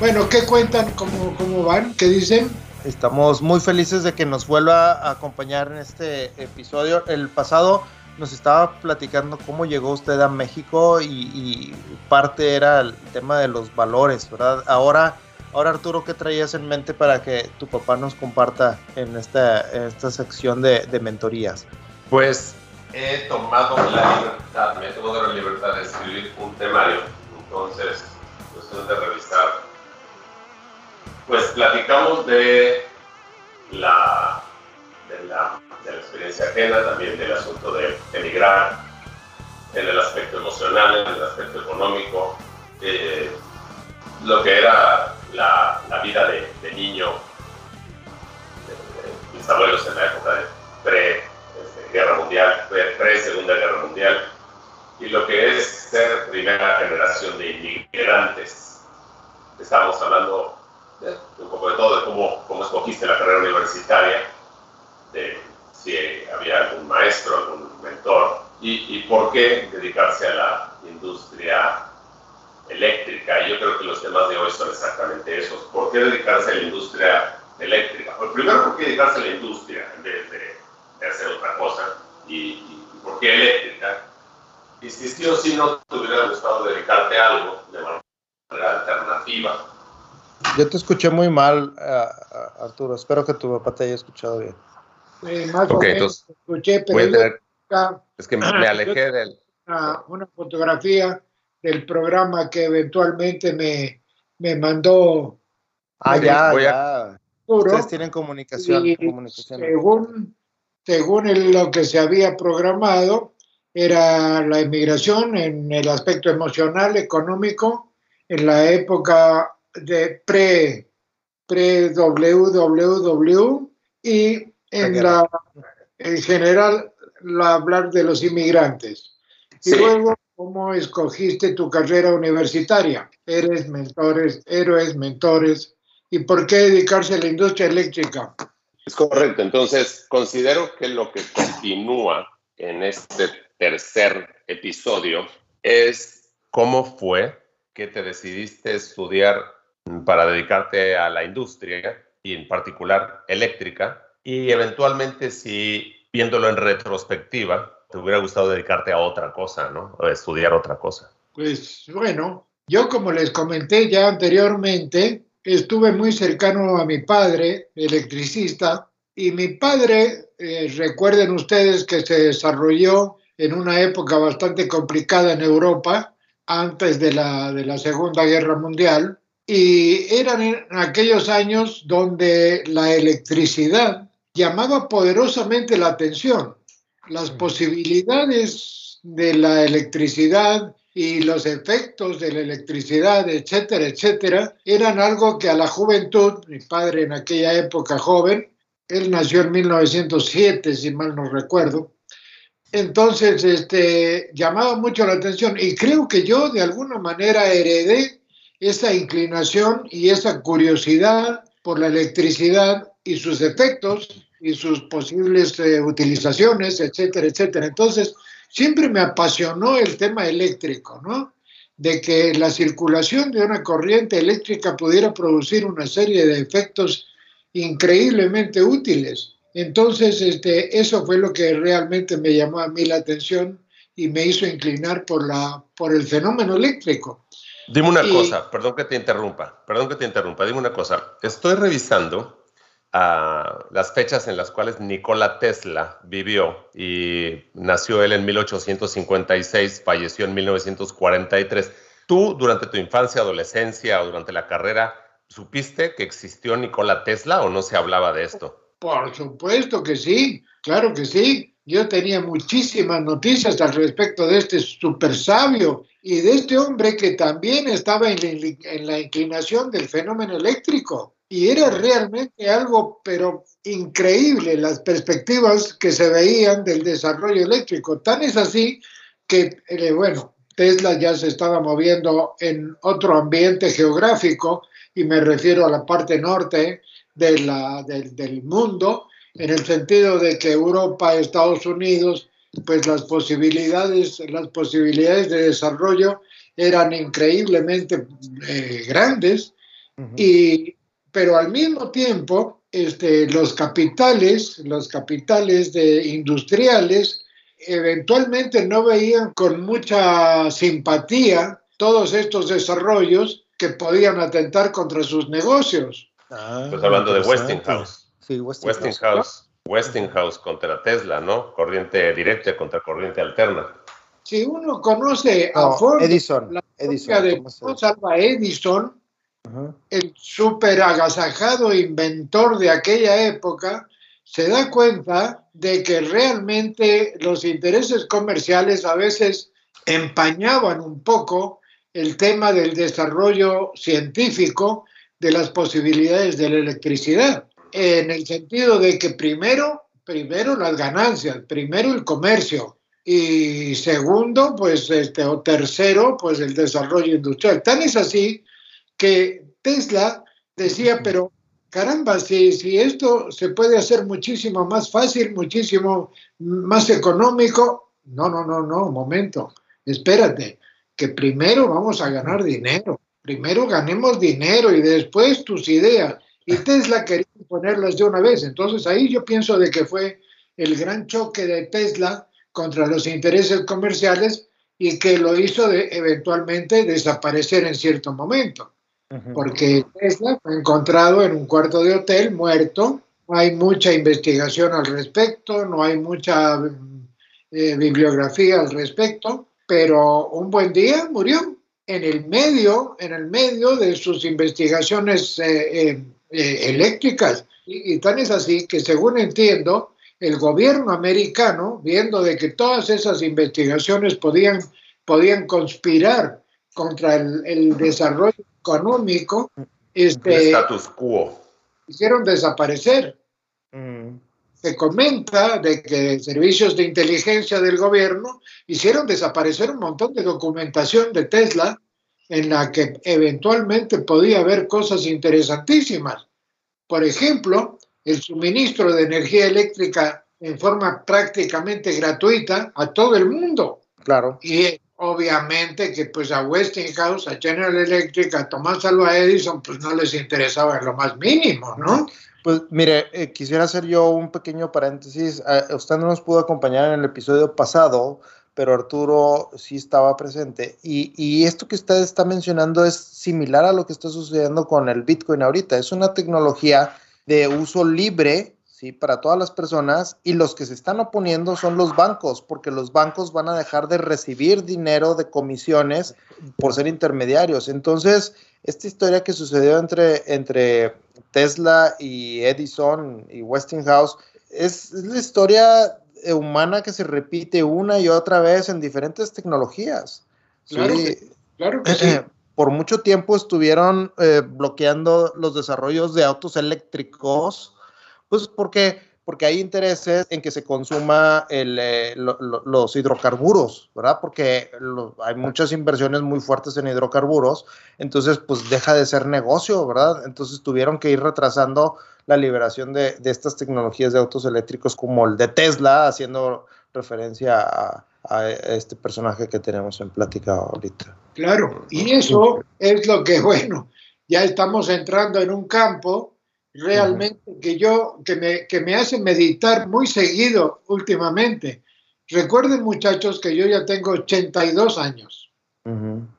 [0.00, 0.92] Bueno, ¿qué cuentan?
[0.92, 1.92] ¿Cómo, cómo van?
[1.94, 2.48] ¿Qué dicen?
[2.84, 7.04] Estamos muy felices de que nos vuelva a acompañar en este episodio.
[7.08, 7.82] El pasado
[8.16, 11.74] nos estaba platicando cómo llegó usted a México y,
[12.08, 14.62] parte era el tema de los valores, ¿verdad?
[14.68, 15.16] Ahora,
[15.52, 20.12] ahora Arturo, ¿qué traías en mente para que tu papá nos comparta en esta, esta
[20.12, 21.66] sección de, de mentorías?
[22.08, 22.54] Pues
[22.92, 27.00] he tomado la libertad, me he tomado la libertad de escribir un temario,
[27.36, 28.04] entonces
[28.54, 29.67] cuestión de revisar
[31.28, 32.86] pues platicamos de
[33.72, 34.42] la,
[35.08, 38.78] de la, experiencia ajena, también del asunto de emigrar,
[39.74, 42.38] en el aspecto emocional, en el aspecto económico,
[42.80, 43.30] eh,
[44.24, 47.12] lo que era la, vida de, niño,
[48.66, 50.46] de, mis abuelos en la época de
[50.82, 52.66] pre-guerra este, mundial,
[52.98, 54.32] pre-segunda guerra mundial,
[55.00, 58.82] y lo que es ser primera generación de inmigrantes.
[59.60, 60.57] Estamos hablando
[61.00, 64.30] un poco de todo, de cómo, cómo escogiste la carrera universitaria,
[65.12, 65.40] de
[65.72, 65.96] si
[66.34, 71.88] había algún maestro, algún mentor, y, y por qué dedicarse a la industria
[72.68, 73.46] eléctrica.
[73.46, 75.62] Y yo creo que los temas de hoy son exactamente esos.
[75.72, 78.14] ¿Por qué dedicarse a la industria eléctrica?
[78.18, 80.58] Pues primero, ¿por qué dedicarse a la industria en vez de,
[81.08, 81.96] hacer otra cosa?
[82.26, 82.62] Y,
[83.02, 84.02] por qué eléctrica?
[84.80, 89.66] Y si no te hubiera gustado dedicarte a algo de manera alternativa,
[90.56, 91.74] yo te escuché muy mal,
[92.60, 92.94] Arturo.
[92.94, 94.54] Espero que tu papá te haya escuchado bien.
[95.52, 97.38] más o menos escuché, pero
[98.16, 99.38] es que me alejé del...
[100.08, 101.22] Una, fotografía
[101.62, 104.02] del programa que eventualmente me,
[104.38, 105.38] me mandó.
[106.00, 107.20] Ah, ya, ya.
[107.46, 108.84] Ustedes tienen comunicación.
[109.28, 110.34] Según,
[110.86, 113.34] según lo que se había programado,
[113.74, 117.92] era la inmigración en el aspecto emocional, económico,
[118.28, 120.88] en la época de pre,
[121.46, 123.70] pre WWW
[124.02, 125.28] y en la
[125.98, 129.16] en general la, hablar de los inmigrantes.
[129.64, 133.10] Y luego, ¿cómo escogiste tu carrera universitaria?
[133.26, 135.74] Eres mentores, héroes, mentores.
[136.10, 138.34] ¿Y por qué dedicarse a la industria eléctrica?
[138.86, 139.42] Es correcto.
[139.42, 143.28] Entonces, considero que lo que continúa en este
[143.58, 145.26] tercer episodio
[145.62, 147.36] es cómo fue
[147.74, 149.57] que te decidiste estudiar
[150.04, 157.78] para dedicarte a la industria y en particular eléctrica y eventualmente si viéndolo en retrospectiva
[157.90, 159.96] te hubiera gustado dedicarte a otra cosa, ¿no?
[159.98, 161.10] O estudiar otra cosa.
[161.32, 168.90] Pues bueno, yo como les comenté ya anteriormente, estuve muy cercano a mi padre, electricista,
[169.14, 175.40] y mi padre, eh, recuerden ustedes que se desarrolló en una época bastante complicada en
[175.40, 176.14] Europa,
[176.46, 179.18] antes de la, de la Segunda Guerra Mundial,
[179.50, 186.54] y eran en aquellos años donde la electricidad llamaba poderosamente la atención.
[187.08, 195.38] Las posibilidades de la electricidad y los efectos de la electricidad, etcétera, etcétera, eran algo
[195.38, 198.52] que a la juventud, mi padre en aquella época joven,
[198.86, 201.94] él nació en 1907, si mal no recuerdo,
[202.70, 208.17] entonces este, llamaba mucho la atención y creo que yo de alguna manera heredé
[208.60, 214.08] esa inclinación y esa curiosidad por la electricidad y sus efectos
[214.40, 217.66] y sus posibles eh, utilizaciones, etcétera, etcétera.
[217.66, 218.14] Entonces,
[218.48, 221.34] siempre me apasionó el tema eléctrico, ¿no?
[221.76, 227.06] De que la circulación de una corriente eléctrica pudiera producir una serie de efectos
[227.52, 229.34] increíblemente útiles.
[229.54, 233.60] Entonces, este, eso fue lo que realmente me llamó a mí la atención
[233.96, 237.26] y me hizo inclinar por, la, por el fenómeno eléctrico.
[237.68, 241.16] Dime una cosa, perdón que te interrumpa, perdón que te interrumpa, dime una cosa.
[241.22, 242.46] Estoy revisando
[242.94, 250.24] ah, las fechas en las cuales Nikola Tesla vivió y nació él en 1856, falleció
[250.24, 251.72] en 1943.
[252.06, 254.94] ¿Tú durante tu infancia, adolescencia o durante la carrera
[255.28, 258.72] supiste que existió Nikola Tesla o no se hablaba de esto?
[258.78, 261.54] Por supuesto que sí, claro que sí.
[261.66, 267.10] Yo tenía muchísimas noticias al respecto de este super sabio y de este hombre que
[267.10, 271.16] también estaba en la, inclinación del fenómeno eléctrico.
[271.28, 278.00] Y era realmente algo, pero increíble, las perspectivas que se veían del desarrollo eléctrico.
[278.00, 278.80] Tan es así
[279.26, 284.62] que, eh, bueno, Tesla ya se estaba moviendo en otro ambiente geográfico,
[284.94, 286.80] y me refiero a la parte norte
[287.14, 294.20] de la, del mundo, en el sentido de que Europa, Estados Unidos, pues las posibilidades,
[294.30, 296.20] las posibilidades de desarrollo
[296.56, 298.06] eran increíblemente
[298.48, 299.54] eh, grandes,
[300.16, 300.76] y,
[301.10, 307.24] pero al mismo tiempo este, los capitales, los capitales de industriales,
[307.58, 316.10] eventualmente no veían con mucha simpatía todos estos desarrollos que podían atentar contra sus negocios.
[316.30, 318.12] Ah, pues hablando de Westinghouse.
[318.20, 318.84] Sí, Westinghouse.
[318.84, 319.47] Westinghouse
[320.42, 321.52] contra Tesla, ¿no?
[321.54, 323.66] Corriente directa contra corriente alterna.
[324.22, 327.42] Si uno conoce a fondo Edison, la Edison, de
[327.76, 328.94] Salva Edison,
[329.90, 333.88] el súper agasajado inventor de aquella época,
[334.24, 339.50] se da cuenta de que realmente los intereses comerciales a veces
[339.86, 341.60] empañaban un poco
[341.94, 344.84] el tema del desarrollo científico
[345.18, 351.38] de las posibilidades de la electricidad en el sentido de que primero, primero las ganancias,
[351.48, 357.62] primero el comercio y segundo, pues este, o tercero, pues el desarrollo industrial.
[357.62, 358.44] Tan es así
[358.96, 360.24] que Tesla
[360.56, 361.32] decía, pero
[361.70, 368.44] caramba, si, si esto se puede hacer muchísimo más fácil, muchísimo más económico, no, no,
[368.44, 369.54] no, no, momento,
[369.84, 370.58] espérate,
[370.96, 376.16] que primero vamos a ganar dinero, primero ganemos dinero y después tus ideas.
[376.44, 378.42] Y Tesla quería ponerlas de una vez.
[378.44, 380.20] Entonces ahí yo pienso de que fue
[380.56, 384.48] el gran choque de Tesla contra los intereses comerciales
[384.78, 388.72] y que lo hizo de, eventualmente desaparecer en cierto momento.
[389.32, 394.84] Porque Tesla fue encontrado en un cuarto de hotel muerto, no hay mucha investigación al
[394.84, 396.60] respecto, no hay mucha
[397.50, 401.56] eh, bibliografía al respecto, pero un buen día murió
[401.86, 407.44] en el medio, en el medio de sus investigaciones eh, eh, eh, eléctricas.
[407.66, 413.22] Y, tan es así que, según entiendo, el gobierno americano, viendo de que todas esas
[413.22, 414.60] investigaciones podían,
[415.04, 416.42] podían conspirar
[416.74, 419.50] contra el, desarrollo económico,
[419.94, 421.38] este, status quo.
[421.86, 423.18] Hicieron desaparecer.
[423.72, 424.16] Mm.
[424.54, 431.12] Se comenta de que servicios de inteligencia del gobierno hicieron desaparecer un montón de documentación
[431.12, 431.80] de Tesla
[432.28, 436.26] en la que eventualmente podía haber cosas interesantísimas.
[436.86, 443.80] Por ejemplo, el suministro de energía eléctrica en forma prácticamente gratuita a todo el mundo.
[444.04, 444.38] Claro.
[444.42, 449.94] Y obviamente que pues a Westinghouse, a General Electric, a Tomás Alva Edison, pues no
[449.94, 452.06] les interesaba en lo más mínimo, ¿no?
[452.44, 455.40] Pues mire, eh, quisiera hacer yo un pequeño paréntesis.
[455.40, 458.20] Uh, usted no nos pudo acompañar en el episodio pasado,
[458.58, 460.78] pero Arturo sí estaba presente.
[460.82, 465.04] Y, esto que usted está mencionando es similar a lo que está sucediendo con el
[465.04, 465.78] Bitcoin ahorita.
[465.78, 466.92] Es una tecnología
[467.26, 468.90] de uso libre, ¿sí?
[468.90, 472.90] Para todas las personas y los que se están oponiendo son los bancos, porque los
[472.90, 476.16] bancos van a dejar de recibir dinero de comisiones
[476.56, 477.68] por ser intermediarios.
[477.68, 478.34] Entonces,
[478.64, 480.96] esta historia que sucedió entre, entre
[481.30, 484.16] Tesla y Edison y Westinghouse
[484.50, 486.00] es, es la historia
[486.34, 490.26] humana que se repite una y otra vez en diferentes tecnologías.
[490.68, 490.94] Claro,
[491.56, 492.20] claro que sí.
[492.54, 497.76] Por mucho tiempo estuvieron eh, bloqueando los desarrollos de autos eléctricos,
[498.28, 504.20] pues porque, porque hay intereses en que se consuma eh, los hidrocarburos, ¿verdad?
[504.22, 504.70] Porque
[505.22, 507.66] hay muchas inversiones muy fuertes en hidrocarburos,
[507.98, 510.24] entonces pues deja de ser negocio, ¿verdad?
[510.24, 515.36] Entonces tuvieron que ir retrasando la liberación de, estas tecnologías de autos eléctricos como el
[515.36, 521.14] de Tesla, haciendo referencia a, este personaje que tenemos en plática ahorita.
[521.34, 523.90] Claro, y eso es lo que, bueno,
[524.26, 526.37] ya estamos entrando en un campo
[526.78, 531.82] realmente que yo, que me, que me hace meditar muy seguido últimamente.
[532.28, 535.50] Recuerden muchachos que yo ya tengo 82 años.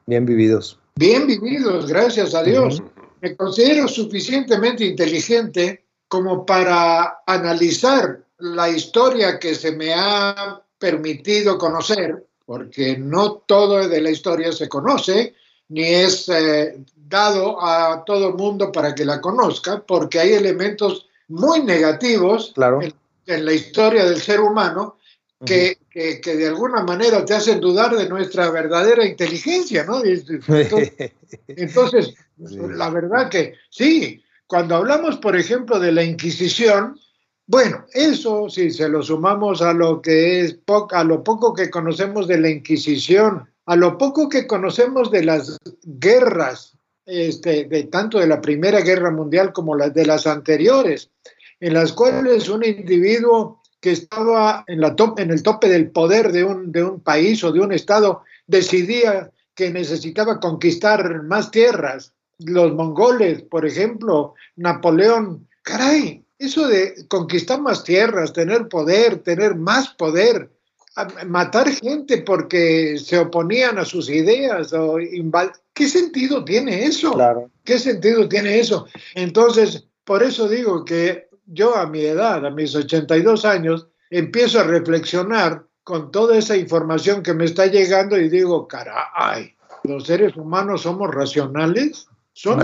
[0.05, 0.79] Bien vividos.
[0.96, 2.81] Bien vividos, gracias a Dios
[3.22, 12.25] me considero suficientemente inteligente como para analizar la historia que se me ha permitido conocer,
[12.46, 15.36] porque no todo de la historia se conoce,
[15.67, 16.79] ni es eh,
[17.10, 22.54] dado a todo el mundo para que la conozca, porque hay elementos muy negativos
[23.25, 24.98] en, la historia del ser humano
[25.46, 30.01] que, que, de alguna manera te hacen dudar de nuestra verdadera inteligencia, ¿no?
[31.48, 37.00] Entonces, la verdad que sí, cuando hablamos, por ejemplo, de la Inquisición,
[37.48, 40.60] bueno, eso si se lo sumamos a lo que es
[40.92, 45.58] a lo poco que conocemos de la Inquisición, a lo poco que conocemos de las
[45.84, 46.78] guerras,
[47.10, 51.10] este, de tanto de la Primera Guerra Mundial como las de las anteriores,
[51.60, 56.44] en las cuales un individuo que estaba en, la en el tope del poder de
[56.44, 62.13] un, de un país o de un estado decidía que necesitaba conquistar más tierras.
[62.39, 69.89] Los mongoles, por ejemplo, Napoleón, caray, eso de conquistar más tierras, tener poder, tener más
[69.89, 70.50] poder,
[71.25, 74.98] matar gente porque se oponían a sus ideas o
[75.74, 77.13] ¿qué sentido tiene eso?
[77.13, 77.50] Claro.
[77.63, 78.88] ¿Qué sentido tiene eso?
[79.15, 84.63] Entonces, por eso digo que yo a mi edad, a mis 82 años, empiezo a
[84.63, 90.82] reflexionar con toda esa información que me está llegando y digo, caray, los seres humanos
[90.82, 92.63] somos racionales, somos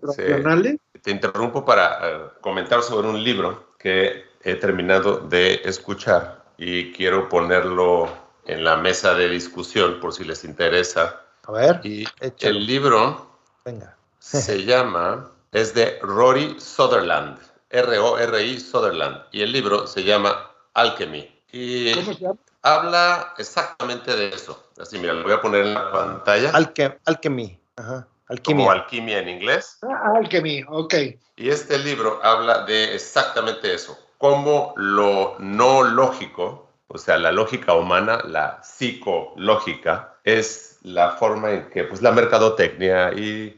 [0.00, 0.78] racionales.
[1.02, 7.28] te interrumpo para eh, comentar sobre un libro que he terminado de escuchar y quiero
[7.28, 8.08] ponerlo
[8.44, 11.22] en la mesa de discusión por si les interesa.
[11.46, 11.80] A ver.
[11.84, 12.04] Y
[12.40, 13.30] el libro
[13.64, 13.96] Venga.
[14.18, 17.38] se llama, es de Rory Sutherland.
[17.70, 19.22] R-O-R-I Sutherland.
[19.30, 21.30] Y el libro se llama Alchemy.
[21.52, 22.38] Y ¿Cómo se llama?
[22.62, 24.70] habla exactamente de eso.
[24.80, 26.50] Así, mira, lo voy a poner en la pantalla.
[27.04, 27.60] alchemy.
[27.76, 28.06] Ajá.
[28.28, 28.64] Alquimia.
[28.66, 29.78] Como alquimia en inglés.
[29.82, 30.94] Ah, alchemy, ok.
[31.36, 33.98] Y este libro habla de exactamente eso.
[34.18, 41.70] Cómo lo no lógico, o sea, la lógica humana, la psicológica, es la forma en
[41.70, 43.54] que pues, la mercadotecnia y,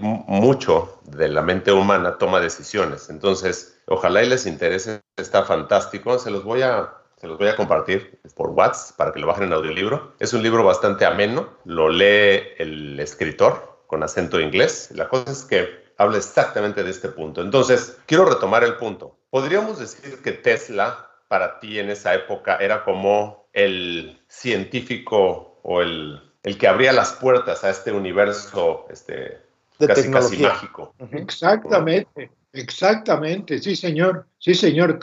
[0.00, 3.10] mucho de la mente humana toma decisiones.
[3.10, 6.18] Entonces, ojalá y les interese, está fantástico.
[6.18, 9.44] Se los voy a, se los voy a compartir por WhatsApp para que lo bajen
[9.44, 10.14] en audiolibro.
[10.18, 14.90] Es un libro bastante ameno, lo lee el escritor con acento inglés.
[14.92, 17.42] La cosa es que habla exactamente de este punto.
[17.42, 19.18] Entonces, quiero retomar el punto.
[19.28, 26.22] Podríamos decir que Tesla para ti en esa época era como el científico o el
[26.42, 29.38] el que abría las puertas a este universo este,
[29.78, 30.94] casi, casi mágico.
[31.12, 34.98] Exactamente, exactamente, sí señor, sí señor.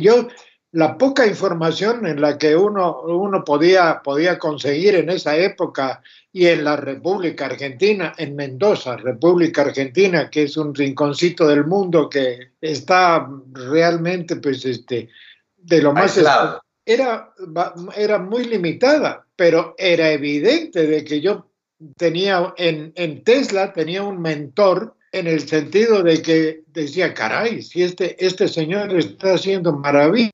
[0.00, 0.28] Yo,
[0.72, 6.02] la poca información en la que uno, uno podía, podía conseguir en esa época
[6.32, 12.08] y en la República Argentina, en Mendoza, República Argentina, que es un rinconcito del mundo
[12.08, 15.08] que está realmente, pues, este,
[15.56, 16.18] de lo más...
[16.84, 17.32] Era,
[17.94, 21.50] era muy limitada pero era evidente de que yo
[21.96, 28.24] tenía en, Tesla, tenía un mentor en el sentido de que decía, caray, si este,
[28.24, 30.30] este señor está haciendo maravillas.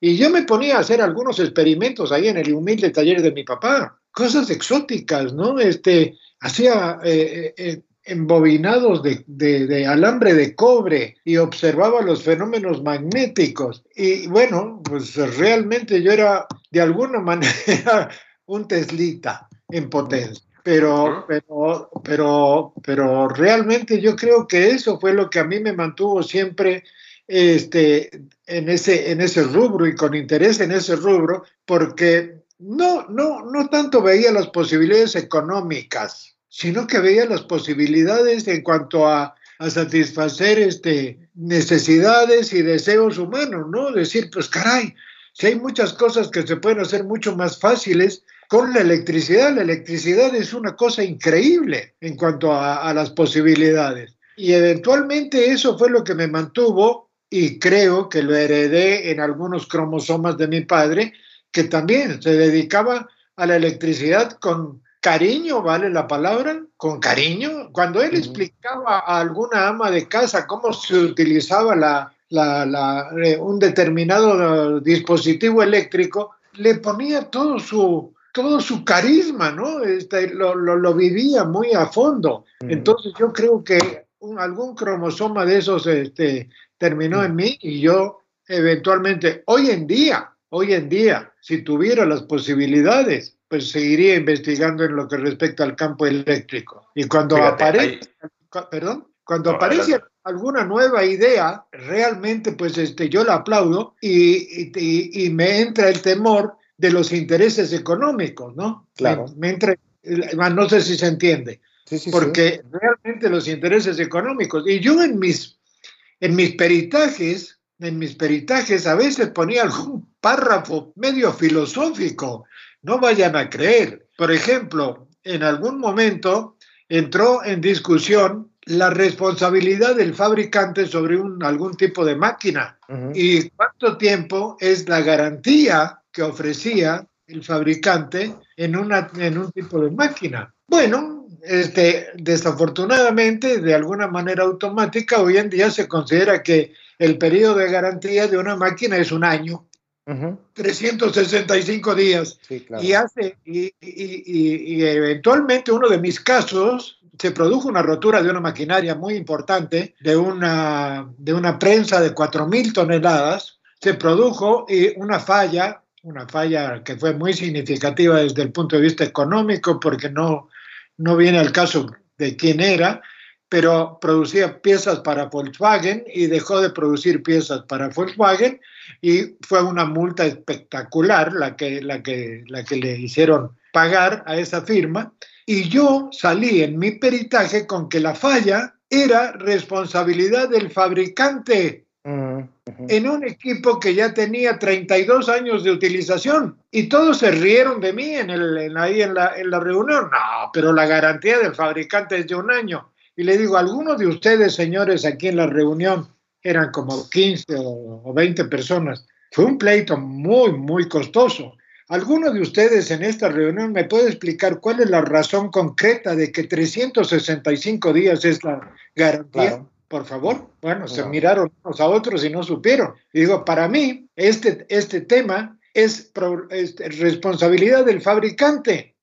[0.00, 3.44] Y yo me ponía a hacer algunos experimentos ahí en el humilde taller de mi
[3.44, 5.58] papá, cosas exóticas, ¿no?
[5.58, 13.84] Este, hacía eh, eh, embobinados de, de, alambre de cobre y observaba los fenómenos magnéticos.
[13.94, 18.10] Y bueno, pues realmente yo era de alguna manera
[18.46, 20.44] un teslita en potencia.
[20.62, 25.72] Pero, pero, pero, pero realmente yo creo que eso fue lo que a mí me
[25.72, 26.82] mantuvo siempre
[27.28, 28.10] este,
[28.46, 33.68] en, ese, en ese rubro y con interés en ese rubro, porque no, no, no
[33.68, 39.34] tanto veía las posibilidades económicas, sino que veía las posibilidades en cuanto a,
[39.70, 43.90] satisfacer este, necesidades y deseos humanos, ¿no?
[43.90, 44.94] Decir, pues caray,
[45.32, 49.62] si hay muchas cosas que se pueden hacer mucho más fáciles con la electricidad, la
[49.62, 54.18] electricidad es una cosa increíble en cuanto a, a las posibilidades.
[54.36, 59.66] Y eventualmente eso fue lo que me mantuvo y creo que lo heredé en algunos
[59.66, 61.12] cromosomas de mi padre,
[61.50, 66.62] que también se dedicaba a la electricidad con cariño, ¿vale la palabra?
[66.76, 67.70] Con cariño.
[67.72, 73.58] Cuando él explicaba a alguna ama de casa cómo se utilizaba la, la, eh, un
[73.58, 79.82] determinado dispositivo eléctrico, le ponía todo su, todo su carisma, ¿no?
[79.82, 82.44] Este, lo, lo, vivía muy a fondo.
[82.60, 84.06] Entonces yo creo que
[84.38, 90.72] algún cromosoma de esos este, terminó en mí y yo eventualmente, hoy en día, hoy
[90.72, 96.06] en día, si tuviera las posibilidades, pues seguiría investigando en lo que respecta al campo
[96.06, 96.88] eléctrico.
[96.94, 98.00] Y cuando aparece,
[98.70, 105.60] perdón, cuando aparece alguna nueva idea, realmente pues este, yo la aplaudo y, y, me
[105.60, 108.88] entra el temor de los intereses económicos, ¿no?
[108.96, 109.26] Claro.
[109.36, 111.60] Me, entra, no sé si se entiende,
[112.10, 115.55] porque realmente los intereses económicos, y yo en mis,
[116.20, 122.44] en mis peritajes, en mis peritajes a veces ponía algún párrafo medio filosófico.
[122.82, 124.08] No vayan a creer.
[124.16, 126.56] Por ejemplo, en algún momento
[126.88, 132.78] entró en discusión la responsabilidad del fabricante sobre un, algún tipo de máquina
[133.14, 139.80] y cuánto tiempo es la garantía que ofrecía el fabricante en, una, en un tipo
[139.80, 140.52] de máquina.
[140.66, 141.15] Bueno,
[141.46, 147.70] este, desafortunadamente, de alguna manera automática, hoy en día se considera que el periodo de
[147.70, 149.66] garantía de una máquina es un año.
[150.52, 152.38] 365 días.
[152.80, 158.40] Y hace, y, y, eventualmente uno de mis casos se produjo una rotura de una
[158.40, 165.82] maquinaria muy importante, de una, de una prensa de 4.000 toneladas, se produjo una falla,
[166.02, 170.48] una falla que fue muy significativa desde el punto de vista económico, porque no,
[170.98, 171.86] no viene al caso
[172.18, 173.00] de quién era,
[173.48, 178.60] pero producía piezas para Volkswagen y dejó de producir piezas para Volkswagen
[179.00, 184.36] y fue una multa espectacular la que, la que, la que le hicieron pagar a
[184.36, 185.12] esa firma.
[185.44, 193.08] Y yo salí en mi peritaje con que la falla era responsabilidad del fabricante en
[193.08, 198.14] un equipo que ya tenía 32 años de utilización y todos se rieron de mí
[198.14, 200.04] en el, ahí en la, en la reunión.
[200.04, 202.92] No, pero la garantía del fabricante es de un año.
[203.16, 206.06] Y le digo, algunos de ustedes, señores, aquí en la reunión,
[206.42, 209.04] eran como 15 o 20 personas.
[209.32, 211.56] Fue un pleito muy, muy costoso.
[211.88, 216.30] ¿Alguno de ustedes en esta reunión me puede explicar cuál es la razón concreta de
[216.30, 218.60] que 365 días es la
[218.94, 219.64] garantía?
[219.88, 220.48] Por favor.
[220.62, 222.94] Bueno, se miraron unos a otros y no supieron.
[223.12, 226.10] Y digo, para mí, este, este tema es,
[226.98, 228.96] responsabilidad del fabricante.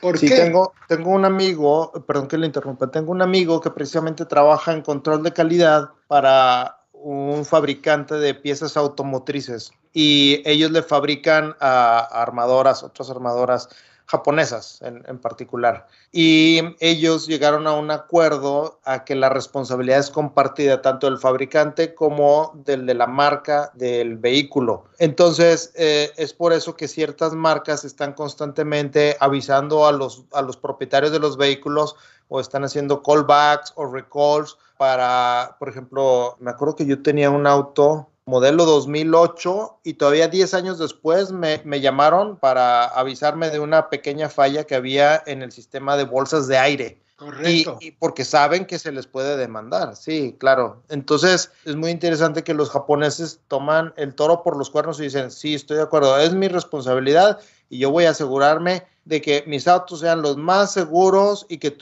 [0.00, 4.24] ¿Por sí, Tengo, tengo un amigo, perdón que le interrumpa, tengo un amigo que precisamente
[4.26, 11.54] trabaja en control de calidad para un fabricante de piezas automotrices y ellos le fabrican
[11.60, 13.68] a, armadoras, otras armadoras
[14.06, 15.86] japonesas en, particular.
[16.12, 21.94] Y ellos llegaron a un acuerdo a que la responsabilidad es compartida tanto del fabricante
[21.94, 24.84] como del de la marca del vehículo.
[24.98, 30.56] Entonces, eh, es por eso que ciertas marcas están constantemente avisando a los, a los
[30.56, 31.96] propietarios de los vehículos
[32.28, 37.46] o están haciendo callbacks o recalls para, por ejemplo, me acuerdo que yo tenía un
[37.46, 44.28] auto modelo 2008 y todavía 10 años después me, llamaron para avisarme de una pequeña
[44.28, 47.00] falla que había en el sistema de bolsas de aire.
[47.16, 47.78] Correcto.
[47.80, 50.82] Y, porque saben que se les puede demandar, sí, claro.
[50.88, 55.30] Entonces es muy interesante que los japoneses toman el toro por los cuernos y dicen,
[55.30, 59.68] sí, estoy de acuerdo, es mi responsabilidad y yo voy a asegurarme de que mis
[59.68, 61.76] autos sean los más seguros y que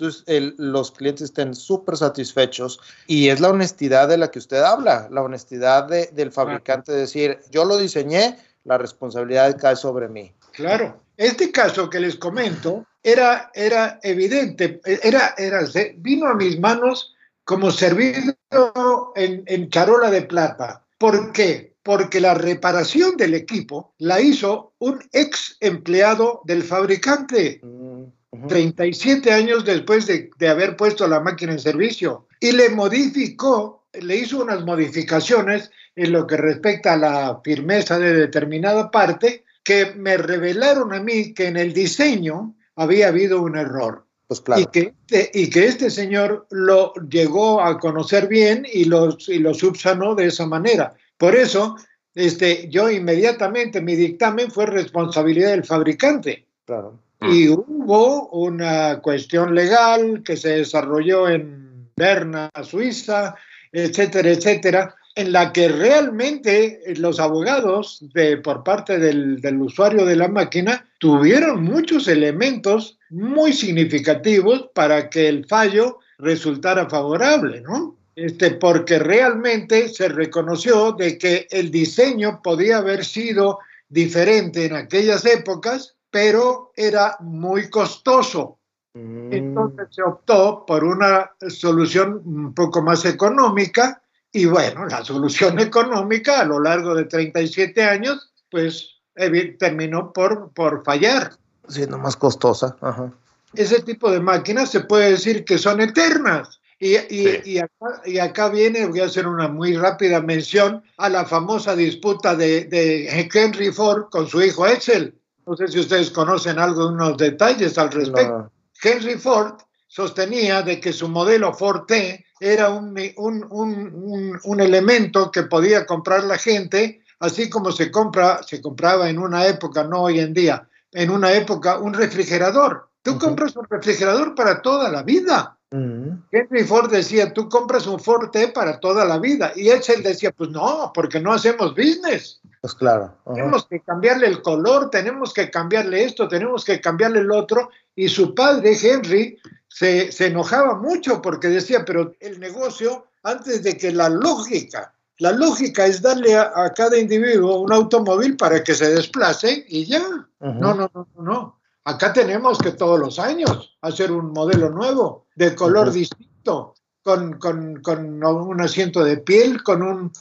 [0.57, 2.81] los clientes estén súper satisfechos.
[3.07, 7.39] Y es la honestidad de la que usted habla, la honestidad del fabricante de decir,
[7.51, 10.33] yo lo diseñé, la responsabilidad cae sobre mí.
[10.53, 11.01] Claro.
[11.17, 15.61] Este caso que les comento era, era evidente, era, era,
[15.97, 18.35] vino a mis manos como servido
[19.15, 20.85] en, en charola de plata.
[20.99, 21.72] ¿Por qué?
[21.83, 27.61] Porque la reparación del equipo la hizo un ex empleado del fabricante.
[28.49, 34.17] 37 mm, años después de, haber puesto la máquina en servicio y le modificó, le
[34.17, 40.17] hizo unas modificaciones en lo que respecta a la firmeza de determinada parte que me
[40.17, 44.07] revelaron a mí que en el diseño había habido un error.
[44.27, 49.17] Pues y, que, este, y que este señor lo llegó a conocer bien y lo,
[49.29, 50.95] y lo subsanó de esa manera.
[51.23, 51.77] Por eso,
[52.17, 56.47] este, yo inmediatamente, mi dictamen fue responsabilidad del fabricante.
[56.65, 56.99] Claro.
[57.21, 63.37] Y hubo una cuestión legal que se desarrolló en Berna, Suiza,
[63.71, 70.17] etcétera, etcétera, en la que realmente los abogados de, por parte del, del usuario de
[70.17, 77.97] la máquina tuvieron muchos elementos muy significativos para que el fallo resultara favorable, ¿no?
[78.15, 85.25] Este, porque realmente se reconoció de que el diseño podía haber sido diferente en aquellas
[85.25, 88.59] épocas, pero era muy costoso.
[88.95, 89.33] Mm.
[89.33, 96.41] Entonces se optó por una solución un poco más económica y bueno, la solución económica
[96.41, 98.89] a lo largo de 37 años, pues
[99.59, 101.33] terminó por, por fallar.
[101.69, 102.77] Siendo más costosa.
[103.55, 106.61] Ese tipo de máquinas se puede decir que son eternas.
[106.85, 107.61] Y,
[108.05, 113.29] y, acá, viene, voy a hacer una muy rápida mención a la famosa disputa de,
[113.33, 115.15] Henry Ford con su hijo Excel.
[115.47, 118.51] No sé si ustedes conocen algo de unos detalles al respecto.
[118.83, 122.99] Henry Ford sostenía de que su modelo Ford T era un,
[124.43, 129.47] un, elemento que podía comprar la gente, así como se, compra, se compraba en una
[129.47, 132.89] época, no hoy en día, en una época un refrigerador.
[133.03, 135.57] Tú compras un refrigerador para toda la vida.
[135.73, 139.53] Henry Ford decía, tú compras un Ford T para toda la vida.
[139.57, 142.41] Y él decía, pues no, porque no hacemos business.
[142.61, 143.17] Pues claro.
[143.35, 147.71] Tenemos que cambiarle el color, tenemos que cambiarle esto, tenemos que cambiarle el otro.
[147.97, 153.77] Y su padre, Henry, se, se enojaba mucho porque decía, pero el negocio, antes de
[153.77, 158.93] que la lógica, la lógica es darle a, cada individuo un automóvil para que se
[158.93, 160.03] desplace y ya.
[160.41, 161.61] No, no, no, no.
[161.85, 167.83] Acá tenemos que todos los años hacer un modelo nuevo, de color distinto, con, con,
[167.83, 170.13] con, un asiento de piel, con un...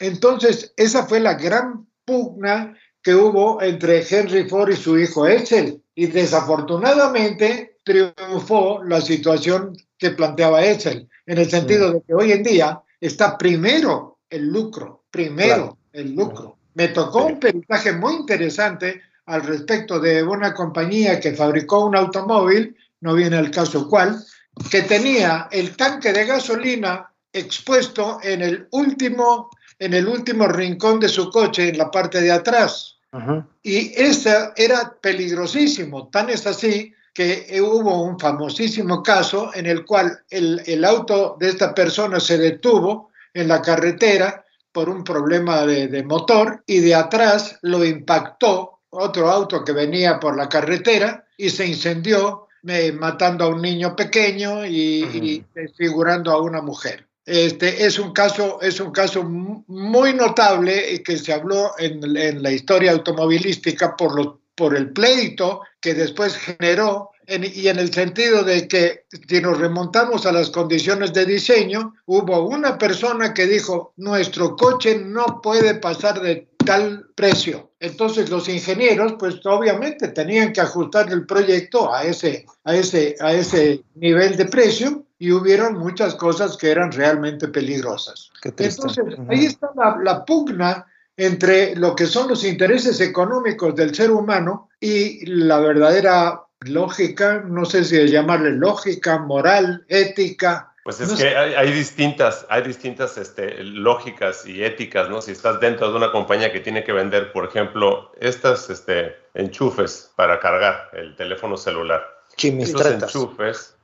[0.00, 5.82] Entonces, esa fue la gran pugna que hubo entre Henry Ford y su hijo Edsel.
[5.94, 12.42] Y desafortunadamente triunfó la situación que planteaba Edsel, en el sentido de que hoy en
[12.42, 16.58] día está primero el lucro, primero el lucro.
[16.72, 22.76] Me tocó un peritaje muy interesante al respecto de una compañía que fabricó un automóvil,
[23.00, 24.22] no viene al caso cuál,
[24.70, 31.08] que tenía el tanque de gasolina expuesto en el último, en el último rincón de
[31.08, 32.98] su coche, en la parte de atrás.
[33.62, 40.18] Y ese era peligrosísimo, tan es así que hubo un famosísimo caso en el cual
[40.30, 45.86] el, el auto de esta persona se detuvo en la carretera por un problema de,
[45.86, 51.50] de motor y de atrás lo impactó otro auto que venía por la carretera y
[51.50, 52.48] se incendió,
[52.94, 57.06] matando a un niño pequeño y, desfigurando a una mujer.
[57.26, 62.42] Este es un caso, es un caso muy notable y que se habló en, en
[62.42, 68.42] la historia automovilística por, lo, por el pleito que después generó y en el sentido
[68.44, 73.94] de que si nos remontamos a las condiciones de diseño, hubo una persona que dijo,
[73.96, 77.70] nuestro coche no puede pasar de tal precio.
[77.84, 83.34] Entonces los ingenieros, pues obviamente tenían que ajustar el proyecto a ese, a ese, a
[83.34, 88.30] ese nivel de precio y hubieron muchas cosas que eran realmente peligrosas.
[88.42, 94.10] Entonces ahí está la, la pugna entre lo que son los intereses económicos del ser
[94.10, 100.73] humano y la verdadera lógica, no sé si llamarle lógica, moral, ética.
[100.84, 105.22] Pues es que hay, distintas, hay distintas este, lógicas y éticas, ¿no?
[105.22, 110.12] Si estás dentro de una compañía que tiene que vender, por ejemplo, estas este, enchufes
[110.14, 112.06] para cargar el teléfono celular.
[112.36, 113.76] Estos enchufes,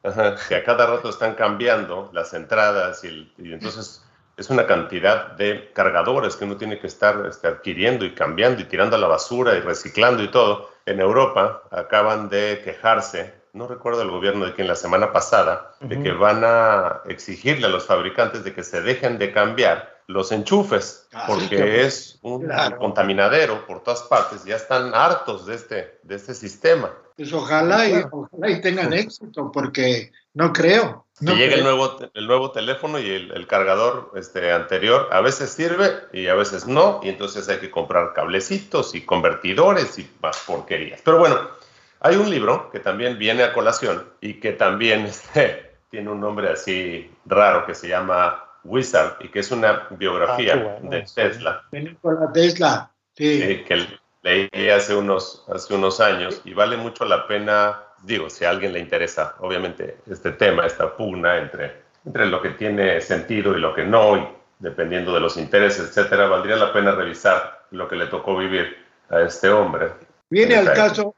[0.49, 4.05] que a cada rato están cambiando las entradas y, y entonces
[4.37, 8.65] es una cantidad de cargadores que uno tiene que estar este, adquiriendo y cambiando y
[8.65, 10.71] tirando a la basura y reciclando y todo.
[10.85, 16.01] En Europa acaban de quejarse, no recuerdo el gobierno de quién la semana pasada, de
[16.03, 21.09] que van a exigirle a los fabricantes de que se dejen de cambiar los enchufes,
[21.13, 26.35] ah, porque es un contaminadero por todas partes, ya están hartos de este, de este
[26.35, 26.93] sistema.
[27.17, 31.07] Pues ojalá y, ojalá y tengan éxito, porque no creo.
[31.21, 35.91] No llega el nuevo, el nuevo teléfono y el, cargador este, anterior a veces sirve
[36.15, 41.03] y a veces no, y entonces hay que comprar cablecitos y convertidores y más porquerías.
[41.05, 41.51] Pero bueno,
[42.01, 46.51] hay un libro que también viene a colación y que también este, tiene un nombre
[46.51, 51.63] así raro que se llama Wizard y que es una biografía ah, de Tesla.
[52.33, 53.65] Tesla, sí.
[53.67, 53.87] que
[54.23, 58.73] leí hace unos, hace unos años y vale mucho la pena digo, si a alguien
[58.73, 63.75] le interesa, obviamente, este tema, esta pugna entre, entre lo que tiene sentido y lo
[63.75, 68.07] que no, y dependiendo de los intereses, etcétera, valdría la pena revisar lo que le
[68.07, 68.77] tocó vivir
[69.09, 69.93] a este hombre.
[70.29, 71.15] Viene al caso,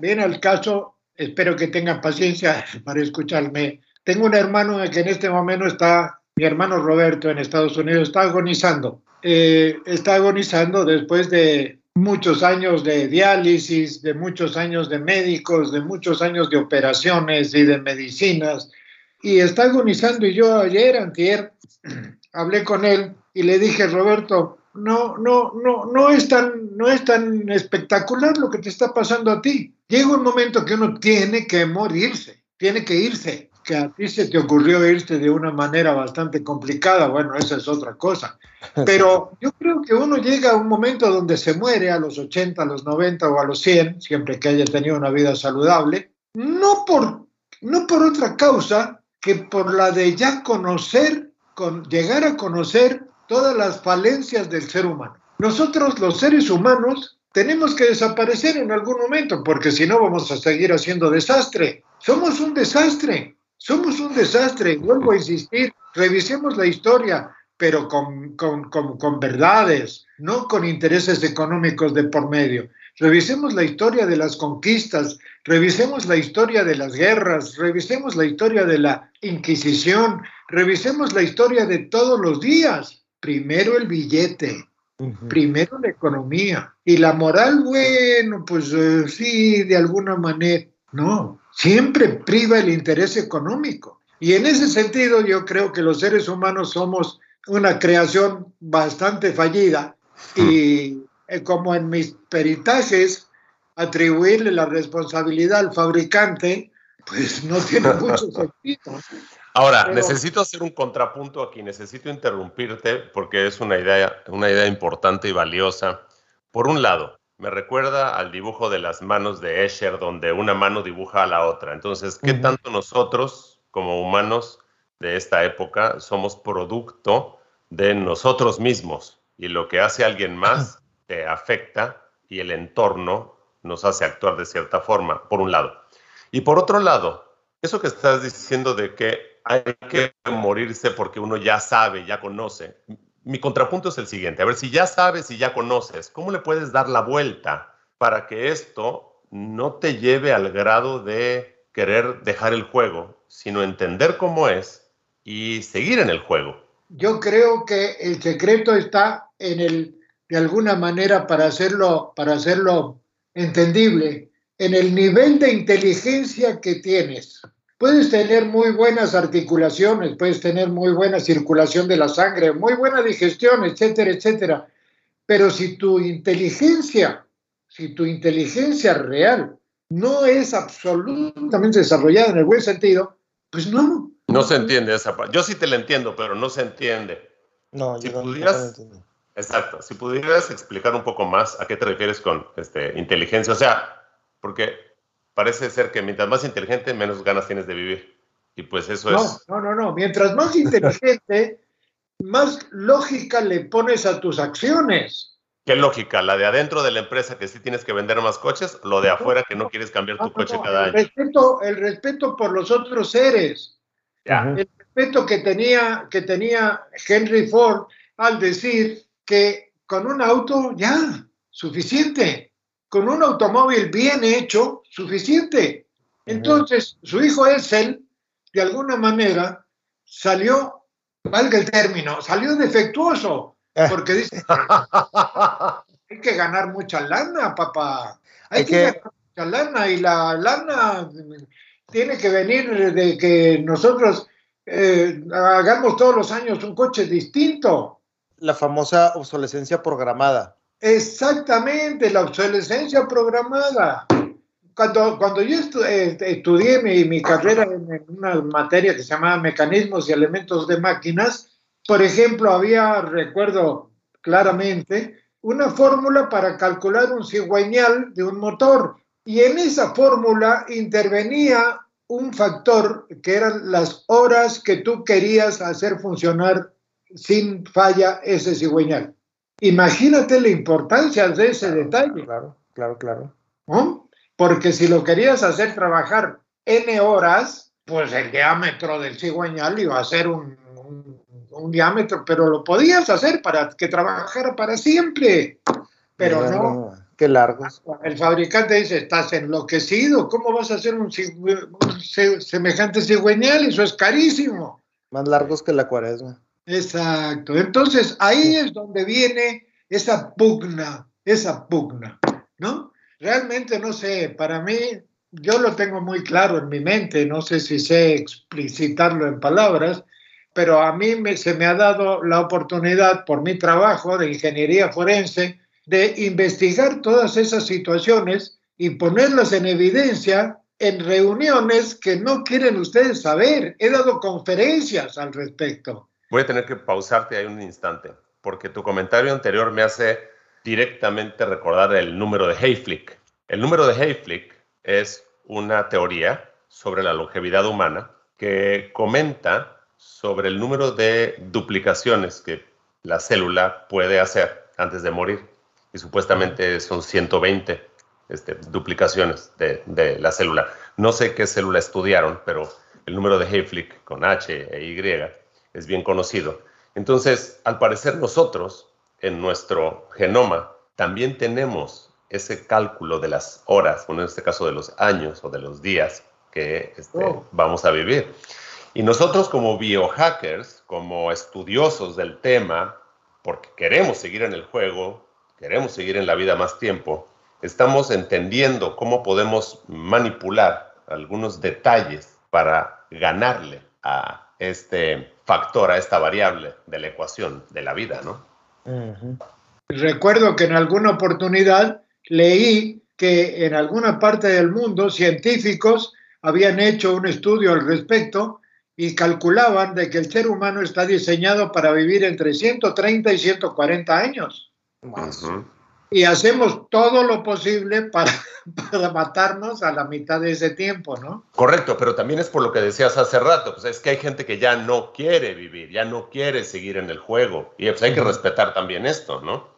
[0.00, 3.80] viene al caso, espero que tengan paciencia para escucharme.
[4.04, 8.22] Tengo un hermano que en este momento está, mi hermano Roberto en Estados Unidos, está
[8.22, 9.02] agonizando.
[9.22, 15.80] Eh, está agonizando después de muchos años de diálisis, de muchos años de médicos, de
[15.80, 18.70] muchos años de operaciones y de medicinas.
[19.22, 21.52] Y está agonizando y yo ayer, antier,
[22.32, 27.04] hablé con él y le dije, Roberto, no, no, no, no es tan, no es
[27.04, 29.74] tan espectacular lo que te está pasando a ti.
[29.88, 34.26] Llega un momento que uno tiene que morirse, tiene que irse que a ti se
[34.26, 38.38] te ocurrió irte de una manera bastante complicada, bueno, esa es otra cosa.
[38.86, 42.60] Pero yo creo que uno llega a un momento donde se muere a los 80,
[42.60, 46.84] a los 90 o a los 100, siempre que haya tenido una vida saludable, no
[46.84, 47.26] por,
[47.60, 53.56] no por otra causa que por la de ya conocer, con, llegar a conocer todas
[53.56, 55.16] las falencias del ser humano.
[55.38, 60.36] Nosotros los seres humanos tenemos que desaparecer en algún momento porque si no vamos a
[60.36, 61.82] seguir haciendo desastre.
[61.98, 68.68] Somos un desastre Somos un desastre, vuelvo a insistir, revisemos la historia, pero con, con,
[68.68, 72.68] con, con verdades, no con intereses económicos de por medio.
[72.98, 78.64] Revisemos la historia de las conquistas, revisemos la historia de las guerras, revisemos la historia
[78.64, 83.01] de la Inquisición, revisemos la historia de todos los días.
[83.22, 84.68] Primero el billete,
[85.28, 86.74] primero la economía.
[86.84, 93.16] Y la moral, bueno, pues eh, sí, de alguna manera, no, siempre priva el interés
[93.16, 94.00] económico.
[94.18, 99.94] Y en ese sentido yo creo que los seres humanos somos una creación bastante fallida
[100.34, 103.28] y eh, como en mis peritajes,
[103.76, 106.71] atribuirle la responsabilidad al fabricante,
[107.06, 109.00] pues no tiene mucho sentido.
[109.54, 115.28] Ahora, necesito hacer un contrapunto aquí, necesito interrumpirte porque es una idea, una idea importante
[115.28, 116.00] y valiosa.
[116.50, 120.82] Por un lado, me recuerda al dibujo de las manos de Escher, donde una mano
[120.82, 121.74] dibuja a la otra.
[121.74, 124.60] Entonces, ¿qué tanto nosotros, como humanos
[125.00, 127.38] de esta época, somos producto
[127.68, 129.20] de nosotros mismos?
[129.36, 134.46] Y lo que hace alguien más te afecta y el entorno nos hace actuar de
[134.46, 135.81] cierta forma, por un lado.
[136.32, 137.24] Y por otro lado,
[137.60, 142.78] eso que estás diciendo de que hay que morirse porque uno ya sabe, ya conoce.
[143.22, 146.38] Mi contrapunto es el siguiente, a ver, si ya sabes y ya conoces, ¿cómo le
[146.38, 152.54] puedes dar la vuelta para que esto no te lleve al grado de querer dejar
[152.54, 154.90] el juego, sino entender cómo es
[155.22, 156.56] y seguir en el juego?
[156.88, 163.02] Yo creo que el secreto está en el, de alguna manera, para hacerlo, para hacerlo
[163.34, 164.31] entendible,
[164.64, 167.42] en el nivel de inteligencia que tienes.
[167.78, 173.02] Puedes tener muy buenas articulaciones, puedes tener muy buena circulación de la sangre, muy buena
[173.02, 174.68] digestión, etcétera, etcétera.
[175.26, 177.26] Pero si tu inteligencia,
[177.66, 179.56] si tu inteligencia real
[179.88, 183.16] no es absolutamente desarrollada en el buen sentido,
[183.50, 184.12] pues no.
[184.28, 185.34] No se entiende esa parte.
[185.34, 187.18] Yo sí te la entiendo, pero no se entiende.
[187.72, 189.02] No, si yo pudieras, no
[189.34, 189.82] Exacto.
[189.82, 194.01] Si pudieras explicar un poco más a qué te refieres con este, inteligencia, o sea,
[194.42, 194.74] porque
[195.32, 198.20] parece ser que mientras más inteligente, menos ganas tienes de vivir.
[198.54, 199.46] Y pues eso es...
[199.48, 199.94] No, no, no.
[199.94, 201.60] Mientras más inteligente,
[202.18, 205.38] más lógica le pones a tus acciones.
[205.64, 206.22] ¿Qué lógica?
[206.22, 208.80] ¿La de adentro de la empresa que sí tienes que vender más coches?
[208.82, 210.92] ¿Lo de afuera que no quieres cambiar tu coche cada año?
[210.92, 213.80] Respeto, el respeto por los otros seres.
[214.24, 221.26] El respeto que tenía, que tenía Henry Ford al decir que con un auto ya,
[221.48, 222.51] suficiente
[222.92, 225.86] con un automóvil bien hecho, suficiente.
[226.26, 228.04] Entonces, su hijo Edsel,
[228.52, 229.64] de alguna manera,
[230.04, 230.84] salió,
[231.24, 233.86] valga el término, salió defectuoso, eh.
[233.88, 234.44] porque dice,
[236.10, 238.20] hay que ganar mucha lana, papá.
[238.50, 241.08] Hay, que, ganar mucha lana y la lana
[241.90, 244.26] tiene que venir de que nosotros
[244.66, 248.02] eh, hagamos todos los años un coche distinto.
[248.36, 250.58] La famosa obsolescencia programada.
[250.82, 254.04] Exactamente, la obsolescencia programada.
[254.74, 260.08] Cuando, cuando yo eh, estudié mi, mi, carrera en, una materia que se llamaba Mecanismos
[260.08, 263.92] y Elementos de Máquinas, por ejemplo, había, recuerdo
[264.22, 268.96] claramente, una fórmula para calcular un cigüeñal de un motor.
[269.24, 276.00] Y en esa fórmula intervenía un factor que eran las horas que tú querías hacer
[276.00, 276.72] funcionar
[277.14, 279.14] sin falla ese cigüeñal.
[279.62, 282.24] Imagínate la importancia de ese detalle.
[282.24, 283.32] Claro, claro, claro.
[284.34, 290.04] Porque si lo querías hacer trabajar N horas, pues el diámetro del cigüeñal iba a
[290.04, 290.58] ser un,
[291.70, 295.60] diámetro, pero lo podías hacer para que trabajara para siempre.
[296.16, 296.94] Pero no.
[297.16, 297.82] Qué largos.
[298.02, 303.66] El fabricante dice, estás enloquecido, ¿cómo vas a hacer un, semejante cigüeñal?
[303.66, 304.82] Eso es carísimo.
[305.12, 306.42] Más largos que la cuaresma.
[306.66, 307.56] Exacto.
[307.56, 312.18] Entonces ahí es donde viene esa pugna, esa pugna,
[312.58, 312.92] ¿no?
[313.18, 314.76] Realmente no sé, para mí,
[315.30, 320.04] yo lo tengo muy claro en mi mente, no sé si sé explicitarlo en palabras,
[320.54, 324.92] pero a mí me, se me ha dado la oportunidad por mi trabajo de ingeniería
[324.92, 332.76] forense de investigar todas esas situaciones y ponerlas en evidencia en reuniones que no quieren
[332.76, 333.76] ustedes saber.
[333.78, 336.10] He dado conferencias al respecto.
[336.32, 340.18] Voy a tener que pausarte ahí un instante, porque tu comentario anterior me hace
[340.64, 343.18] directamente recordar el número de Hayflick.
[343.48, 350.58] El número de Hayflick es una teoría sobre la longevidad humana que comenta sobre el
[350.58, 352.64] número de duplicaciones que
[353.02, 355.46] la célula puede hacer antes de morir.
[355.92, 357.90] Y supuestamente son 120
[358.30, 360.66] este, duplicaciones de, de, la célula.
[360.96, 362.72] No sé qué célula estudiaron, pero
[363.04, 365.41] el número de Hayflick con H e Y
[365.74, 366.60] es bien conocido.
[366.94, 368.88] Entonces, al parecer nosotros,
[369.20, 374.94] en nuestro genoma, también tenemos ese cálculo de las horas, en este caso de los
[374.98, 377.44] años o de los días que este, oh.
[377.52, 378.32] vamos a vivir.
[378.94, 382.96] Y nosotros como biohackers, como estudiosos del tema,
[383.42, 385.26] porque queremos seguir en el juego,
[385.58, 387.26] queremos seguir en la vida más tiempo,
[387.62, 396.74] estamos entendiendo cómo podemos manipular algunos detalles para ganarle a este factor, a esta variable
[396.86, 398.44] de la ecuación de la vida, ¿no?
[399.88, 407.14] Recuerdo que en alguna oportunidad leí que en alguna parte del mundo científicos habían hecho
[407.14, 408.60] un estudio al respecto
[408.96, 414.18] y calculaban de que el ser humano está diseñado para vivir entre 130 y 140
[414.18, 414.72] años.
[416.12, 418.30] Y hacemos todo lo posible para,
[418.90, 421.46] para, matarnos a la mitad de ese tiempo, ¿no?
[421.52, 424.44] Correcto, pero también es por lo que decías hace rato, pues es que hay gente
[424.44, 427.74] que ya no quiere vivir, ya no quiere seguir en el juego.
[427.78, 429.68] Y pues hay que respetar también esto, ¿no?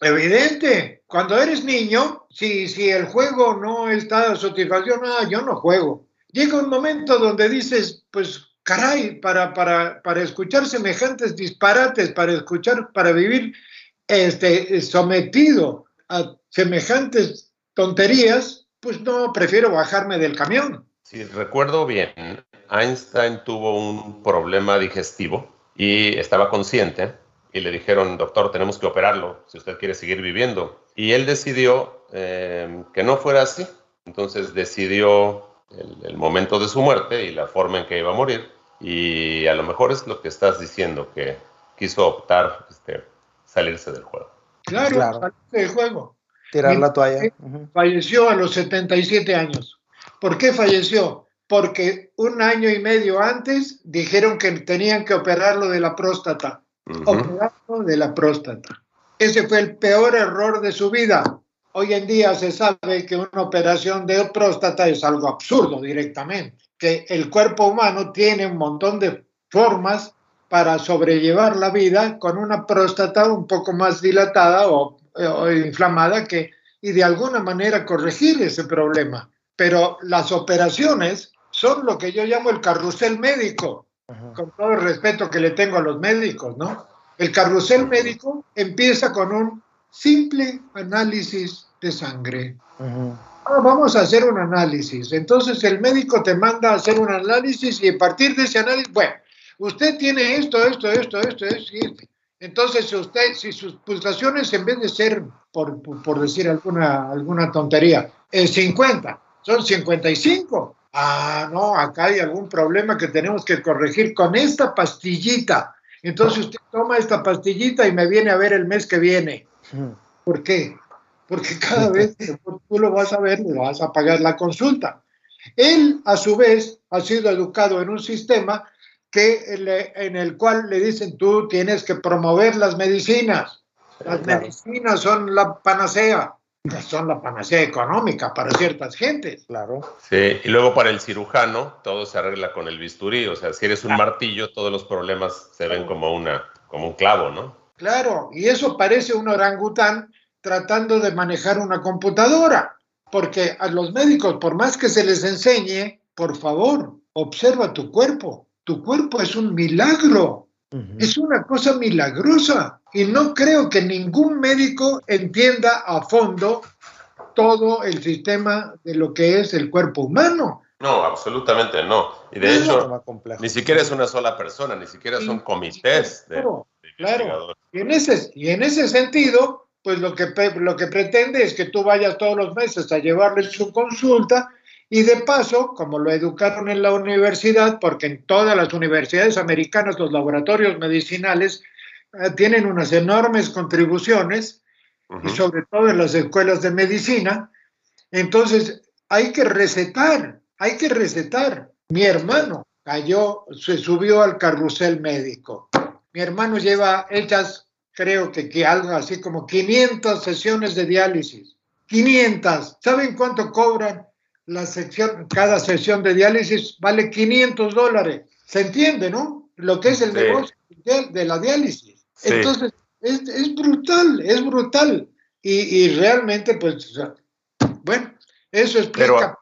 [0.00, 6.06] Evidente, cuando eres niño, si, si el juego no está satisfacción, ah, yo no juego.
[6.32, 12.90] Llega un momento donde dices, pues caray, para, para, para escuchar semejantes disparates, para escuchar,
[12.92, 13.54] para vivir
[14.08, 20.86] este, sometido a semejantes tonterías, pues no, prefiero bajarme del camión.
[21.02, 27.14] Si recuerdo bien, Einstein tuvo un problema digestivo y estaba consciente
[27.52, 30.80] y le dijeron, doctor, tenemos que operarlo si usted quiere seguir viviendo.
[30.96, 33.66] Y él decidió eh, que no fuera así.
[34.04, 35.46] Entonces decidió
[36.02, 38.50] el, momento de su muerte y la forma en que iba a morir.
[38.80, 41.36] Y a lo mejor es lo que estás diciendo, que
[41.76, 43.04] quiso optar este,
[43.52, 44.30] salirse del juego.
[44.64, 46.16] Claro, salirse del juego.
[46.50, 47.32] Tirar la toalla.
[47.72, 49.80] Falleció a los 77 años.
[50.20, 51.26] ¿Por qué falleció?
[51.46, 56.62] Porque un año y medio antes dijeron que tenían que operarlo de la próstata.
[57.06, 58.82] Operarlo de la próstata.
[59.18, 61.22] Ese fue el peor error de su vida.
[61.72, 67.06] Hoy en día se sabe que una operación de próstata es algo absurdo directamente, que
[67.08, 70.14] el cuerpo humano tiene un montón de formas
[70.52, 74.98] para sobrellevar la vida con una próstata un poco más dilatada o,
[75.50, 76.50] inflamada que,
[76.82, 79.30] y de alguna manera corregir ese problema.
[79.56, 83.86] Pero las operaciones son lo que yo llamo el carrusel médico,
[84.34, 86.86] con todo el respeto que le tengo a los médicos, ¿no?
[87.16, 92.58] El carrusel médico empieza con un simple análisis de sangre.
[92.78, 95.14] Ah, vamos a hacer un análisis.
[95.14, 98.92] Entonces el médico te manda a hacer un análisis y a partir de ese análisis,
[98.92, 99.14] bueno,
[99.58, 102.04] usted tiene esto, esto, esto, esto, esto.
[102.40, 107.52] Entonces, si usted, si sus pulsaciones en vez de ser, por, por decir alguna, alguna
[107.52, 110.76] tontería, es 50, son 55.
[110.92, 115.74] Ah, no, acá hay algún problema que tenemos que corregir con esta pastillita.
[116.02, 119.46] Entonces usted toma esta pastillita y me viene a ver el mes que viene.
[120.24, 120.76] ¿Por qué?
[121.28, 125.02] Porque cada vez que tú lo vas a ver, le vas a pagar la consulta.
[125.56, 128.64] Él, a su vez, ha sido educado en un sistema
[129.12, 129.44] que
[129.94, 133.62] en el cual le dicen tú tienes que promover las medicinas.
[134.04, 136.34] Las medicinas son la panacea,
[136.80, 139.44] son la panacea económica para ciertas gentes.
[139.46, 139.96] Claro.
[140.08, 143.66] Sí, y luego para el cirujano todo se arregla con el bisturí, o sea, si
[143.66, 147.54] eres un martillo todos los problemas se ven como una como un clavo, ¿no?
[147.76, 152.76] Claro, y eso parece un orangután tratando de manejar una computadora,
[153.10, 158.48] porque a los médicos por más que se les enseñe, por favor, observa tu cuerpo
[158.64, 160.48] tu cuerpo es un milagro,
[160.98, 162.80] es una cosa milagrosa.
[162.94, 166.62] Y no creo que ningún médico entienda a fondo
[167.34, 170.62] todo el sistema de lo que es el cuerpo humano.
[170.80, 172.08] No, absolutamente no.
[172.32, 173.02] Y de hecho,
[173.38, 176.42] ni siquiera es una sola persona, ni siquiera son comités de,
[176.96, 181.54] claro, Y en ese, y en ese sentido, pues lo que, lo que pretende es
[181.54, 184.50] que tú vayas todos los meses a llevarle su consulta
[184.94, 189.98] y de paso, como lo educaron en la universidad, porque en todas las universidades americanas
[189.98, 191.62] los laboratorios medicinales
[192.12, 194.62] eh, tienen unas enormes contribuciones,
[195.24, 197.50] y sobre todo en las escuelas de medicina,
[198.10, 201.70] entonces hay que recetar, hay que recetar.
[201.88, 205.70] Mi hermano cayó, se subió al carrusel médico.
[206.12, 211.56] Mi hermano lleva hechas, creo que, que algo así como 500 sesiones de diálisis.
[211.86, 212.76] 500.
[212.82, 214.11] ¿Saben cuánto cobran?
[214.46, 218.22] La sección, cada sesión de diálisis vale 500 dólares.
[218.46, 219.50] ¿Se entiende, no?
[219.56, 220.54] Lo que es el negocio
[221.10, 222.06] de la diálisis.
[222.22, 225.08] Entonces, es, brutal, es brutal.
[225.40, 226.98] Y, realmente, pues,
[227.82, 228.14] bueno,
[228.50, 229.38] eso explica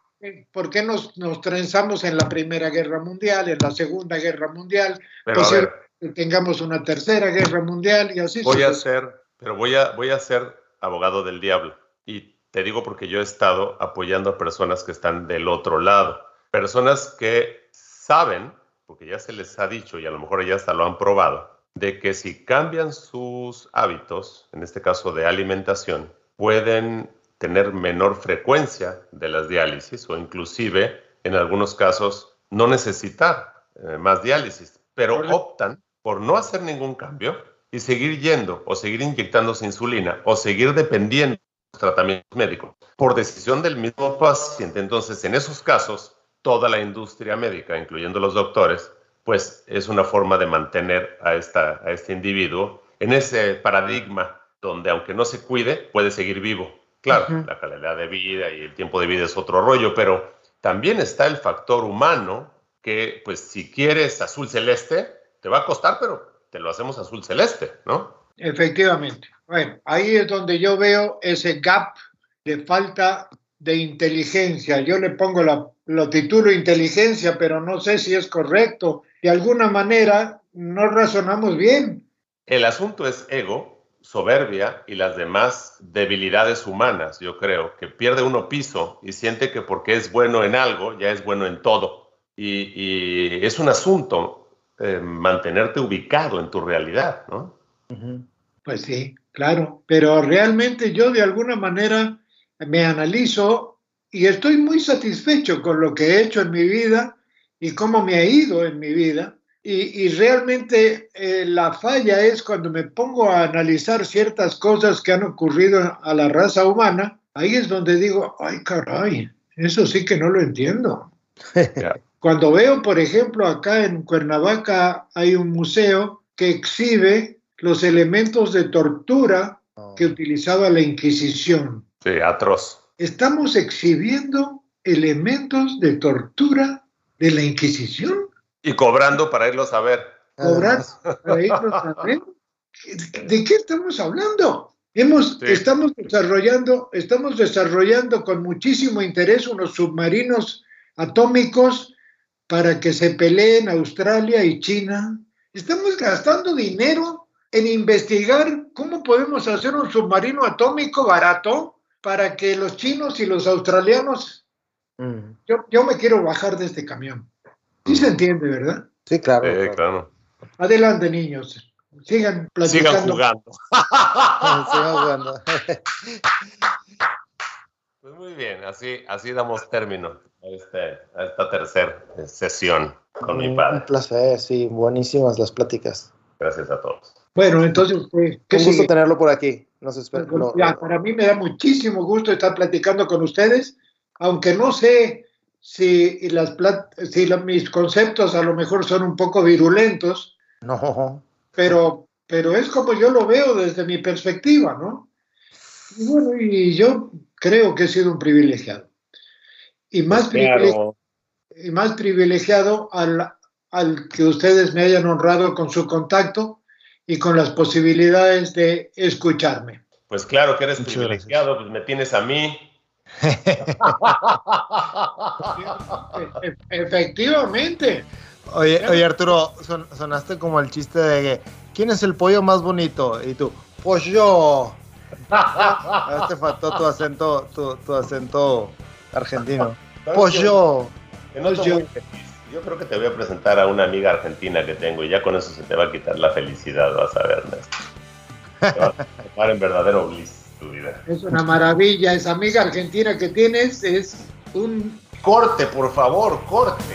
[0.52, 5.00] ¿por qué nos, nos, trenzamos en la Primera Guerra Mundial, en la Segunda Guerra Mundial?
[5.24, 8.42] Pero ver, tengamos una Tercera Guerra Mundial y así.
[8.42, 11.76] Voy a ser, pero voy a, voy a ser abogado del diablo.
[12.06, 16.20] Y te digo porque yo he estado apoyando a personas que están del otro lado.
[16.50, 18.52] Personas que saben,
[18.86, 21.60] porque ya se les ha dicho y a lo mejor ya hasta lo han probado,
[21.74, 29.00] de que si cambian sus hábitos, en este caso de alimentación, pueden tener menor frecuencia
[29.12, 35.82] de las diálisis o inclusive en algunos casos no necesitar eh, más diálisis, pero optan
[36.02, 37.36] por no hacer ningún cambio
[37.70, 41.38] y seguir yendo o seguir inyectándose insulina o seguir dependiendo
[41.80, 44.78] tratamientos médicos por decisión del mismo paciente.
[44.78, 48.92] Entonces, en esos casos, toda la industria médica, incluyendo los doctores,
[49.24, 54.90] pues es una forma de mantener a, esta, a este individuo en ese paradigma donde
[54.90, 56.78] aunque no se cuide, puede seguir vivo.
[57.00, 61.00] Claro, la calidad de vida y el tiempo de vida es otro rollo, pero también
[61.00, 62.52] está el factor humano
[62.82, 65.08] que, pues, si quieres azul celeste,
[65.40, 68.28] te va a costar, pero te lo hacemos azul celeste, ¿no?
[68.36, 69.28] Efectivamente.
[69.50, 71.96] Bueno, ahí es donde yo veo ese gap
[72.44, 73.28] de falta
[73.58, 74.80] de inteligencia.
[74.80, 79.02] Yo le pongo la, lo titulo inteligencia, pero no sé si es correcto.
[79.20, 82.08] De alguna manera no razonamos bien.
[82.46, 88.48] El asunto es ego, soberbia y las demás debilidades humanas, yo creo, que pierde uno
[88.48, 92.12] piso y siente que porque es bueno en algo, ya es bueno en todo.
[92.36, 94.48] Y, y es un asunto
[94.78, 97.58] eh, mantenerte ubicado en tu realidad, ¿no?
[98.62, 102.18] Pues sí, claro, pero realmente yo de alguna manera
[102.58, 103.78] me analizo
[104.10, 107.16] y estoy muy satisfecho con lo que he hecho en mi vida
[107.58, 109.36] y cómo me ha ido en mi vida.
[109.62, 115.22] Y, realmente eh, la falla es cuando me pongo a analizar ciertas cosas que han
[115.22, 120.30] ocurrido a la raza humana, ahí es donde digo, ay caray, eso sí que no
[120.30, 121.12] lo entiendo.
[122.20, 128.64] Cuando veo, por ejemplo, acá en Cuernavaca hay un museo que exhibe los elementos de
[128.64, 129.94] tortura oh.
[129.94, 131.84] que utilizaba la Inquisición.
[132.02, 132.80] Sí, atroz.
[132.98, 136.84] Estamos exhibiendo elementos de tortura
[137.18, 138.28] de la Inquisición.
[138.62, 140.00] Y cobrando para irlos a ver.
[140.34, 140.82] Cobrar
[141.24, 142.20] para irlos a ver.
[143.26, 144.74] ¿De qué estamos hablando?
[144.92, 150.64] Hemos, estamos, desarrollando, estamos desarrollando con muchísimo interés unos submarinos
[150.96, 151.94] atómicos
[152.48, 155.20] para que se peleen Australia y China.
[155.52, 162.76] Estamos gastando dinero en investigar cómo podemos hacer un submarino atómico barato para que los
[162.76, 164.46] chinos y los australianos...
[164.98, 165.32] Mm.
[165.70, 167.30] Yo, me quiero bajar de este camión.
[167.86, 168.88] Sí se entiende, ¿verdad?
[169.06, 169.74] Sí, claro.
[169.74, 170.12] claro.
[170.58, 171.72] Adelante, niños.
[172.04, 173.00] Sigan platicando.
[173.00, 173.52] Sigan jugando.
[174.72, 175.42] Sigan jugando.
[178.02, 180.08] Pues muy bien, así, así damos término
[180.42, 183.80] a, este, a esta tercera sesión con mi padre.
[183.80, 186.10] Un placer, sí, buenísimas las pláticas.
[186.38, 187.19] Gracias a todos.
[187.34, 187.98] Bueno, entonces,
[188.48, 189.66] ¿qué Un gusto tenerlo por aquí.
[189.80, 190.26] Nos espero.
[190.26, 193.76] Pues, ya, para mí me da muchísimo gusto estar platicando con ustedes,
[194.18, 195.26] aunque no sé
[195.60, 196.56] si, las
[197.10, 200.36] si mis conceptos a lo mejor son un poco virulentos.
[200.60, 201.22] No.
[201.52, 205.08] Pero, pero es como yo lo veo desde mi perspectiva, ¿no?
[205.96, 208.88] Y bueno, y yo creo que he sido un privilegiado.
[209.88, 210.96] Y más, pues privilegiado,
[211.56, 213.32] y más privilegiado al,
[213.70, 216.59] al que ustedes me hayan honrado con su contacto
[217.10, 219.82] y con las posibilidades de escucharme.
[220.06, 222.56] Pues claro que eres privilegiado, pues me tienes a mí.
[223.20, 223.66] E-,
[226.70, 228.04] efectivamente.
[228.54, 229.52] Oye, oye Arturo,
[229.98, 231.40] sonaste como el chiste de
[231.74, 233.20] ¿quién es el pollo más bonito?
[233.28, 233.50] Y tú,
[233.82, 234.72] pues yo.
[236.28, 238.70] te faltó tu acento, tu, acento
[239.12, 239.74] argentino.
[240.14, 240.88] Pues yo.
[241.34, 241.80] yo.
[242.52, 245.22] Yo creo que te voy a presentar a una amiga argentina que tengo y ya
[245.22, 247.76] con eso se te va a quitar la felicidad, vas a ver, Ernesto.
[248.60, 248.94] Te va
[249.44, 251.02] a en verdadero bliss tu vida.
[251.06, 252.12] Es una maravilla.
[252.12, 255.00] Esa amiga argentina que tienes es un...
[255.22, 256.94] Corte, por favor, corte.